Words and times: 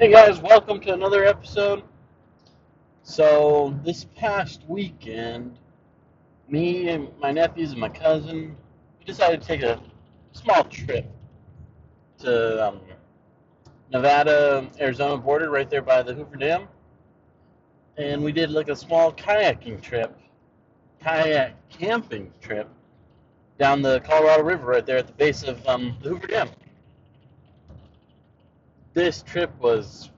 Hey 0.00 0.12
guys, 0.12 0.40
welcome 0.40 0.78
to 0.82 0.94
another 0.94 1.24
episode. 1.24 1.82
So, 3.02 3.76
this 3.82 4.04
past 4.04 4.62
weekend, 4.68 5.58
me 6.48 6.88
and 6.90 7.08
my 7.18 7.32
nephews 7.32 7.72
and 7.72 7.80
my 7.80 7.88
cousin, 7.88 8.56
we 9.00 9.04
decided 9.04 9.42
to 9.42 9.46
take 9.48 9.62
a 9.62 9.82
small 10.30 10.62
trip 10.62 11.04
to 12.20 12.68
um, 12.68 12.80
Nevada 13.90 14.70
Arizona 14.78 15.16
border 15.16 15.50
right 15.50 15.68
there 15.68 15.82
by 15.82 16.02
the 16.02 16.14
Hoover 16.14 16.36
Dam. 16.36 16.68
And 17.96 18.22
we 18.22 18.30
did 18.30 18.52
like 18.52 18.68
a 18.68 18.76
small 18.76 19.12
kayaking 19.12 19.82
trip, 19.82 20.16
kayak 21.02 21.56
camping 21.70 22.32
trip 22.40 22.68
down 23.58 23.82
the 23.82 23.98
Colorado 24.02 24.44
River 24.44 24.64
right 24.64 24.86
there 24.86 24.98
at 24.98 25.08
the 25.08 25.12
base 25.14 25.42
of 25.42 25.66
um, 25.66 25.96
the 26.04 26.10
Hoover 26.10 26.28
Dam. 26.28 26.50
This 28.98 29.22
trip 29.22 29.52
was 29.60 30.10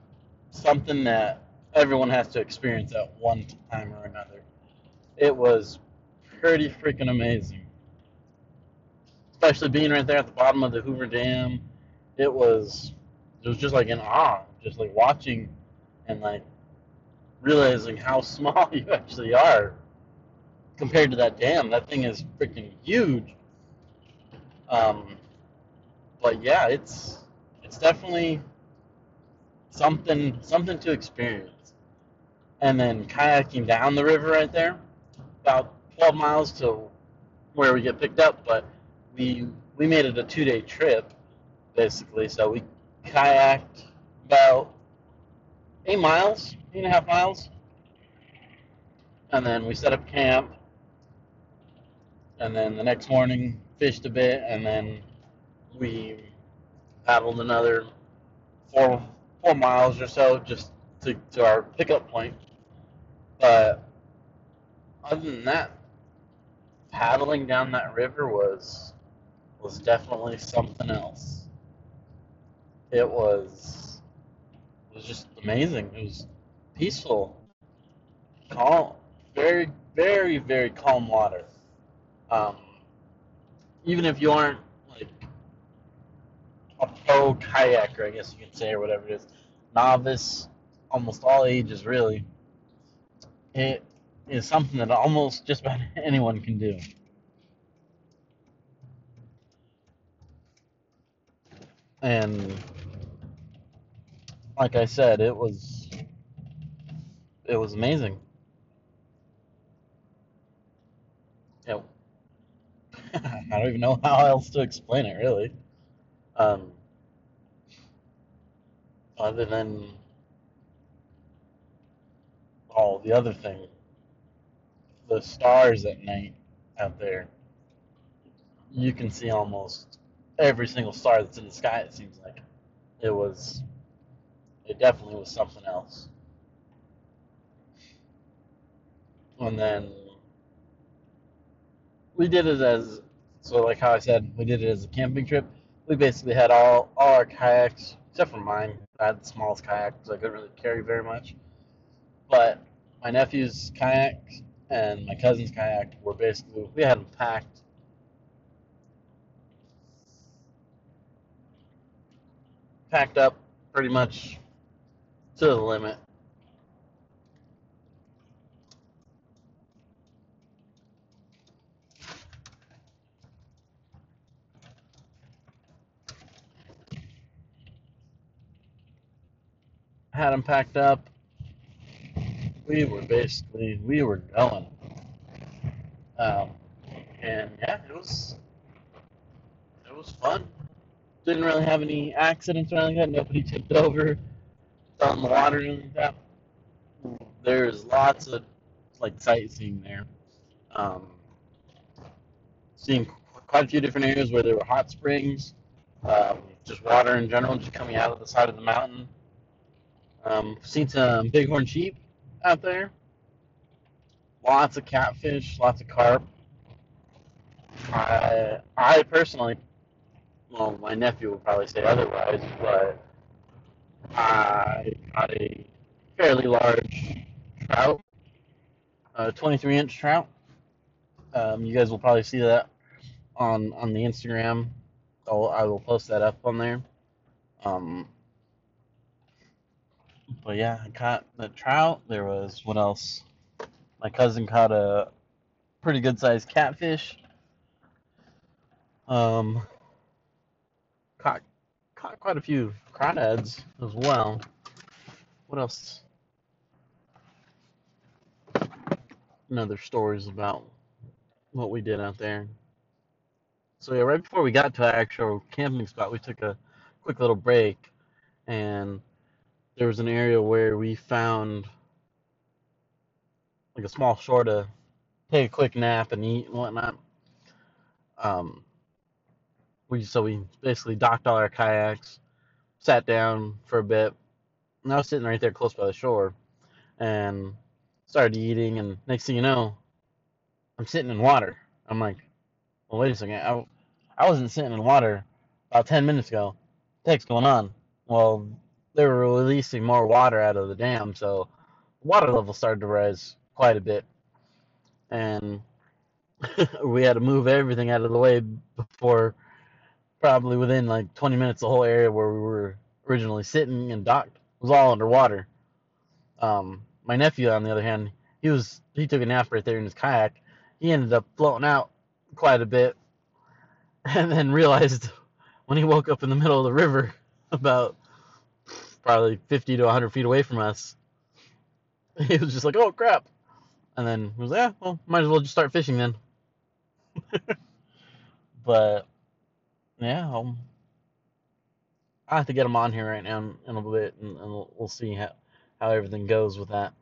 something 0.49 1.03
that 1.03 1.43
everyone 1.75 2.09
has 2.09 2.27
to 2.29 2.39
experience 2.39 2.95
at 2.95 3.13
one 3.19 3.45
time 3.71 3.93
or 3.93 4.05
another. 4.05 4.41
It 5.17 5.37
was 5.37 5.77
pretty 6.39 6.67
freaking 6.67 7.11
amazing. 7.11 7.67
Especially 9.33 9.69
being 9.69 9.91
right 9.91 10.07
there 10.07 10.17
at 10.17 10.25
the 10.25 10.31
bottom 10.31 10.63
of 10.63 10.71
the 10.71 10.81
Hoover 10.81 11.05
Dam. 11.05 11.61
It 12.17 12.33
was 12.33 12.93
it 13.43 13.49
was 13.49 13.59
just 13.59 13.71
like 13.71 13.89
in 13.89 13.99
awe, 13.99 14.45
just 14.63 14.79
like 14.79 14.91
watching 14.95 15.55
and 16.07 16.19
like 16.19 16.43
realizing 17.39 17.95
how 17.95 18.19
small 18.21 18.67
you 18.71 18.91
actually 18.91 19.35
are 19.35 19.75
compared 20.75 21.11
to 21.11 21.17
that 21.17 21.39
dam. 21.39 21.69
That 21.69 21.87
thing 21.87 22.05
is 22.05 22.25
freaking 22.39 22.71
huge. 22.81 23.35
Um, 24.69 25.17
but 26.19 26.41
yeah, 26.41 26.65
it's 26.65 27.19
it's 27.61 27.77
definitely 27.77 28.41
something 29.71 30.37
something 30.41 30.77
to 30.79 30.91
experience. 30.91 31.73
And 32.61 32.79
then 32.79 33.05
kayaking 33.05 33.65
down 33.65 33.95
the 33.95 34.05
river 34.05 34.27
right 34.29 34.51
there, 34.51 34.77
about 35.41 35.73
12 35.97 36.13
miles 36.15 36.51
to 36.59 36.81
where 37.53 37.73
we 37.73 37.81
get 37.81 37.99
picked 37.99 38.19
up. 38.19 38.45
But 38.45 38.65
we 39.17 39.47
we 39.77 39.87
made 39.87 40.05
it 40.05 40.17
a 40.17 40.23
two 40.23 40.45
day 40.45 40.61
trip 40.61 41.11
basically. 41.75 42.27
So 42.29 42.51
we 42.51 42.63
kayaked 43.05 43.85
about 44.25 44.73
eight 45.85 45.99
miles, 45.99 46.55
eight 46.73 46.79
and 46.79 46.87
a 46.87 46.89
half 46.89 47.07
miles, 47.07 47.49
and 49.31 49.45
then 49.45 49.65
we 49.65 49.73
set 49.73 49.93
up 49.93 50.07
camp. 50.07 50.51
And 52.39 52.55
then 52.55 52.75
the 52.75 52.83
next 52.83 53.09
morning 53.09 53.61
fished 53.79 54.05
a 54.05 54.09
bit, 54.09 54.41
and 54.47 54.65
then 54.65 54.99
we 55.77 56.17
paddled 57.05 57.39
another 57.39 57.85
four 58.73 59.01
four 59.41 59.55
miles 59.55 59.99
or 60.01 60.07
so 60.07 60.39
just 60.39 60.71
to, 61.01 61.15
to 61.31 61.45
our 61.45 61.63
pickup 61.63 62.09
point. 62.09 62.33
But 63.39 63.83
other 65.03 65.31
than 65.31 65.45
that, 65.45 65.71
paddling 66.91 67.47
down 67.47 67.71
that 67.71 67.93
river 67.93 68.27
was 68.27 68.93
was 69.59 69.79
definitely 69.79 70.37
something 70.37 70.89
else. 70.89 71.45
It 72.91 73.09
was 73.09 74.01
it 74.91 74.95
was 74.95 75.05
just 75.05 75.27
amazing. 75.41 75.89
It 75.95 76.03
was 76.03 76.27
peaceful, 76.75 77.35
calm, 78.49 78.93
very 79.35 79.69
very 79.95 80.37
very 80.37 80.69
calm 80.69 81.07
water. 81.07 81.45
Um, 82.29 82.57
even 83.85 84.05
if 84.05 84.21
you 84.21 84.31
aren't 84.31 84.59
a 86.81 86.87
pro 87.05 87.35
kayaker, 87.35 88.07
I 88.07 88.09
guess 88.11 88.33
you 88.37 88.45
could 88.45 88.55
say, 88.55 88.73
or 88.73 88.79
whatever 88.79 89.07
it 89.07 89.13
is, 89.13 89.27
novice, 89.75 90.47
almost 90.89 91.23
all 91.23 91.45
ages 91.45 91.85
really. 91.85 92.25
It 93.53 93.83
is 94.27 94.45
something 94.45 94.79
that 94.79 94.91
almost 94.91 95.45
just 95.45 95.61
about 95.61 95.79
anyone 96.03 96.41
can 96.41 96.57
do. 96.57 96.79
And 102.01 102.53
like 104.57 104.75
I 104.75 104.85
said, 104.85 105.21
it 105.21 105.35
was 105.35 105.89
it 107.45 107.57
was 107.57 107.73
amazing. 107.73 108.19
Know, 111.67 111.83
I 113.13 113.43
don't 113.49 113.67
even 113.67 113.81
know 113.81 113.99
how 114.03 114.25
else 114.25 114.49
to 114.51 114.61
explain 114.61 115.05
it 115.05 115.15
really. 115.17 115.51
Um, 116.41 116.71
other 119.19 119.45
than 119.45 119.85
all 122.69 122.97
the 122.99 123.13
other 123.13 123.31
thing, 123.31 123.67
the 125.07 125.21
stars 125.21 125.85
at 125.85 126.03
night 126.03 126.33
out 126.79 126.99
there. 126.99 127.27
You 128.71 128.91
can 128.91 129.11
see 129.11 129.29
almost 129.29 129.99
every 130.39 130.67
single 130.67 130.93
star 130.93 131.21
that's 131.21 131.37
in 131.37 131.45
the 131.45 131.51
sky. 131.51 131.81
It 131.81 131.93
seems 131.93 132.19
like 132.23 132.39
it 133.01 133.13
was. 133.13 133.61
It 134.65 134.79
definitely 134.79 135.15
was 135.15 135.29
something 135.29 135.63
else. 135.65 136.07
And 139.39 139.59
then 139.59 139.91
we 142.15 142.27
did 142.27 142.47
it 142.47 142.61
as 142.61 143.01
so, 143.41 143.63
like 143.63 143.79
how 143.79 143.91
I 143.91 143.99
said, 143.99 144.31
we 144.37 144.45
did 144.45 144.63
it 144.63 144.69
as 144.69 144.85
a 144.85 144.87
camping 144.87 145.25
trip. 145.25 145.45
We 145.91 145.97
basically 145.97 146.33
had 146.35 146.51
all 146.51 146.89
all 146.95 147.15
our 147.15 147.25
kayaks 147.25 147.97
except 148.11 148.31
for 148.31 148.39
mine. 148.39 148.79
I 148.97 149.07
had 149.07 149.19
the 149.21 149.25
smallest 149.25 149.65
kayak, 149.65 149.95
so 150.03 150.13
I 150.13 150.15
couldn't 150.15 150.31
really 150.31 150.49
carry 150.55 150.81
very 150.81 151.03
much. 151.03 151.35
But 152.29 152.63
my 153.03 153.11
nephew's 153.11 153.73
kayak 153.77 154.23
and 154.69 155.05
my 155.05 155.15
cousin's 155.15 155.51
kayak 155.51 156.01
were 156.01 156.13
basically 156.13 156.69
we 156.75 156.83
had 156.83 156.99
them 156.99 157.07
packed 157.17 157.63
packed 162.89 163.17
up 163.17 163.35
pretty 163.73 163.89
much 163.89 164.39
to 165.39 165.45
the 165.47 165.55
limit. 165.55 165.97
Had 180.21 180.33
them 180.33 180.43
packed 180.43 180.77
up. 180.77 181.09
We 182.67 182.85
were 182.85 183.01
basically 183.01 183.81
we 183.83 184.03
were 184.03 184.17
going. 184.17 184.67
Um, 186.19 186.51
and 187.23 187.49
yeah, 187.57 187.79
it 187.89 187.95
was 187.95 188.35
it 189.83 189.97
was 189.97 190.11
fun. 190.21 190.47
Didn't 191.25 191.43
really 191.43 191.65
have 191.65 191.81
any 191.81 192.13
accidents 192.13 192.71
or 192.71 192.75
anything 192.75 192.97
like 192.97 193.11
that. 193.11 193.17
Nobody 193.17 193.41
tipped 193.41 193.71
over, 193.71 194.09
in 194.09 194.17
the 194.99 195.27
water 195.27 195.57
or 195.57 195.61
anything 195.61 195.91
like 195.95 196.13
that. 196.13 196.15
There's 197.43 197.85
lots 197.85 198.27
of 198.27 198.43
like 198.99 199.19
sightseeing 199.19 199.81
there. 199.81 200.05
Um, 200.75 201.07
seeing 202.75 203.07
quite 203.47 203.65
a 203.65 203.67
few 203.67 203.81
different 203.81 204.05
areas 204.05 204.31
where 204.31 204.43
there 204.43 204.55
were 204.55 204.65
hot 204.65 204.91
springs, 204.91 205.55
um, 206.07 206.37
just 206.63 206.85
water 206.85 207.15
in 207.15 207.27
general, 207.27 207.55
just 207.55 207.73
coming 207.73 207.95
out 207.95 208.11
of 208.11 208.19
the 208.19 208.27
side 208.27 208.49
of 208.49 208.55
the 208.55 208.61
mountain. 208.61 209.07
Um, 210.23 210.57
seen 210.61 210.87
some 210.87 211.29
bighorn 211.29 211.65
sheep 211.65 211.95
out 212.43 212.61
there. 212.61 212.91
Lots 214.45 214.77
of 214.77 214.85
catfish, 214.85 215.59
lots 215.59 215.81
of 215.81 215.87
carp. 215.87 216.23
I, 217.93 218.59
I 218.77 219.03
personally, 219.03 219.55
well, 220.51 220.77
my 220.81 220.93
nephew 220.93 221.31
will 221.31 221.37
probably 221.37 221.67
say 221.67 221.83
otherwise, 221.83 222.41
but 222.59 223.01
I 224.15 224.93
caught 225.13 225.31
a 225.33 225.65
fairly 226.17 226.47
large 226.47 227.17
trout, 227.69 228.01
a 229.15 229.31
23 229.31 229.77
inch 229.77 229.97
trout. 229.97 230.27
Um, 231.33 231.65
you 231.65 231.73
guys 231.73 231.89
will 231.89 231.99
probably 231.99 232.23
see 232.23 232.39
that 232.39 232.67
on 233.37 233.73
on 233.73 233.93
the 233.93 234.01
Instagram. 234.01 234.67
I'll, 235.27 235.47
I 235.49 235.63
will 235.63 235.79
post 235.79 236.07
that 236.09 236.21
up 236.21 236.37
on 236.43 236.57
there. 236.57 236.81
Um, 237.63 238.07
but 240.43 240.55
yeah, 240.57 240.79
I 240.85 240.89
caught 240.89 241.25
the 241.37 241.49
trout. 241.49 242.01
There 242.07 242.25
was 242.25 242.61
what 242.65 242.77
else? 242.77 243.23
My 244.01 244.09
cousin 244.09 244.47
caught 244.47 244.71
a 244.71 245.09
pretty 245.81 245.99
good 245.99 246.19
sized 246.19 246.49
catfish. 246.49 247.17
Um, 249.07 249.61
caught 251.17 251.41
caught 251.95 252.19
quite 252.19 252.37
a 252.37 252.41
few 252.41 252.73
crawdads 252.93 253.61
as 253.83 253.93
well. 253.93 254.41
What 255.47 255.59
else? 255.59 256.01
Another 259.49 259.77
stories 259.77 260.27
about 260.27 260.63
what 261.51 261.69
we 261.71 261.81
did 261.81 261.99
out 261.99 262.17
there. 262.17 262.47
So 263.79 263.93
yeah, 263.95 264.01
right 264.01 264.21
before 264.21 264.43
we 264.43 264.51
got 264.51 264.73
to 264.75 264.83
our 264.85 264.93
actual 264.93 265.43
camping 265.51 265.87
spot, 265.87 266.11
we 266.11 266.19
took 266.19 266.41
a 266.41 266.55
quick 267.03 267.19
little 267.19 267.35
break, 267.35 267.77
and 268.47 269.01
there 269.81 269.87
was 269.87 269.99
an 269.99 270.07
area 270.07 270.39
where 270.39 270.77
we 270.77 270.93
found 270.93 271.65
like 273.75 273.83
a 273.83 273.89
small 273.89 274.15
shore 274.15 274.43
to 274.43 274.67
take 275.31 275.47
a 275.47 275.49
quick 275.51 275.75
nap 275.75 276.11
and 276.11 276.23
eat 276.23 276.45
and 276.45 276.53
whatnot. 276.53 276.95
Um, 278.19 278.63
we 279.89 280.03
so 280.03 280.21
we 280.21 280.39
basically 280.61 280.93
docked 280.93 281.25
all 281.25 281.35
our 281.35 281.49
kayaks, 281.49 282.19
sat 282.77 283.07
down 283.07 283.55
for 283.65 283.79
a 283.79 283.83
bit, 283.83 284.13
and 284.83 284.93
I 284.93 284.97
was 284.97 285.07
sitting 285.07 285.25
right 285.25 285.41
there 285.41 285.49
close 285.49 285.73
by 285.73 285.87
the 285.87 285.93
shore, 285.93 286.35
and 286.99 287.55
started 288.05 288.37
eating. 288.37 288.77
And 288.77 288.99
next 289.07 289.25
thing 289.25 289.35
you 289.35 289.41
know, 289.41 289.75
I'm 290.77 290.85
sitting 290.85 291.09
in 291.09 291.17
water. 291.17 291.57
I'm 291.87 291.99
like, 291.99 292.17
well, 292.87 293.01
wait 293.01 293.13
a 293.13 293.15
second. 293.15 293.33
I, 293.37 293.65
I 294.15 294.29
wasn't 294.29 294.51
sitting 294.51 294.73
in 294.73 294.83
water 294.83 295.25
about 295.71 295.87
10 295.87 296.05
minutes 296.05 296.27
ago. 296.27 296.49
What 296.49 296.55
the 297.03 297.09
heck's 297.09 297.25
going 297.25 297.45
on? 297.45 297.73
Well, 298.05 298.47
they 298.93 299.05
were 299.05 299.19
releasing 299.19 299.83
more 299.83 300.07
water 300.07 300.39
out 300.39 300.57
of 300.57 300.69
the 300.69 300.75
dam, 300.75 301.15
so 301.15 301.47
water 302.03 302.31
level 302.31 302.53
started 302.53 302.81
to 302.81 302.87
rise 302.87 303.35
quite 303.55 303.77
a 303.77 303.81
bit. 303.81 304.05
And 305.09 305.61
we 306.85 307.03
had 307.03 307.13
to 307.13 307.19
move 307.19 307.47
everything 307.47 307.89
out 307.89 308.01
of 308.01 308.11
the 308.11 308.17
way 308.17 308.41
before 308.75 309.35
probably 310.21 310.55
within 310.55 310.85
like 310.85 311.13
20 311.15 311.35
minutes, 311.35 311.61
the 311.61 311.67
whole 311.67 311.83
area 311.83 312.11
where 312.11 312.31
we 312.31 312.39
were 312.39 312.77
originally 313.09 313.43
sitting 313.43 313.91
and 313.91 314.05
docked 314.05 314.37
was 314.59 314.71
all 314.71 314.91
underwater. 314.91 315.47
Um, 316.39 316.83
my 317.03 317.15
nephew, 317.15 317.49
on 317.49 317.63
the 317.63 317.71
other 317.71 317.81
hand, 317.81 318.11
he 318.41 318.49
was 318.49 318.81
he 318.93 319.07
took 319.07 319.21
a 319.21 319.25
nap 319.25 319.47
right 319.51 319.65
there 319.65 319.77
in 319.77 319.83
his 319.83 319.93
kayak. 319.93 320.35
He 320.79 320.91
ended 320.91 321.13
up 321.13 321.25
floating 321.37 321.67
out 321.67 321.89
quite 322.35 322.61
a 322.61 322.65
bit, 322.65 322.95
and 324.05 324.31
then 324.31 324.51
realized 324.51 325.09
when 325.65 325.77
he 325.77 325.83
woke 325.83 326.09
up 326.09 326.23
in 326.23 326.29
the 326.29 326.35
middle 326.35 326.59
of 326.59 326.63
the 326.65 326.73
river, 326.73 327.13
about 327.51 327.95
probably 329.01 329.39
50 329.49 329.77
to 329.77 329.83
100 329.85 330.09
feet 330.11 330.25
away 330.25 330.43
from 330.43 330.59
us, 330.59 330.95
he 332.19 332.37
was 332.37 332.53
just 332.53 332.65
like, 332.65 332.75
"Oh 332.75 332.91
crap!" 332.91 333.27
And 333.97 334.07
then 334.07 334.31
he 334.35 334.41
was 334.41 334.51
like, 334.51 334.57
"Yeah, 334.57 334.71
well, 334.79 334.99
might 335.07 335.23
as 335.23 335.29
well 335.29 335.39
just 335.39 335.51
start 335.51 335.71
fishing 335.71 335.97
then." 335.97 336.15
but 338.65 339.07
yeah, 339.99 340.29
um, 340.35 340.57
I 342.27 342.37
have 342.37 342.47
to 342.47 342.53
get 342.53 342.65
him 342.65 342.75
on 342.75 342.93
here 342.93 343.05
right 343.05 343.23
now 343.23 343.39
in 343.39 343.55
a 343.67 343.73
little 343.73 343.91
bit, 343.91 344.15
and, 344.21 344.37
and 344.37 344.49
we'll, 344.51 344.73
we'll 344.77 344.87
see 344.87 345.13
how 345.13 345.33
how 345.79 345.91
everything 345.91 346.27
goes 346.27 346.57
with 346.59 346.69
that. 346.69 346.93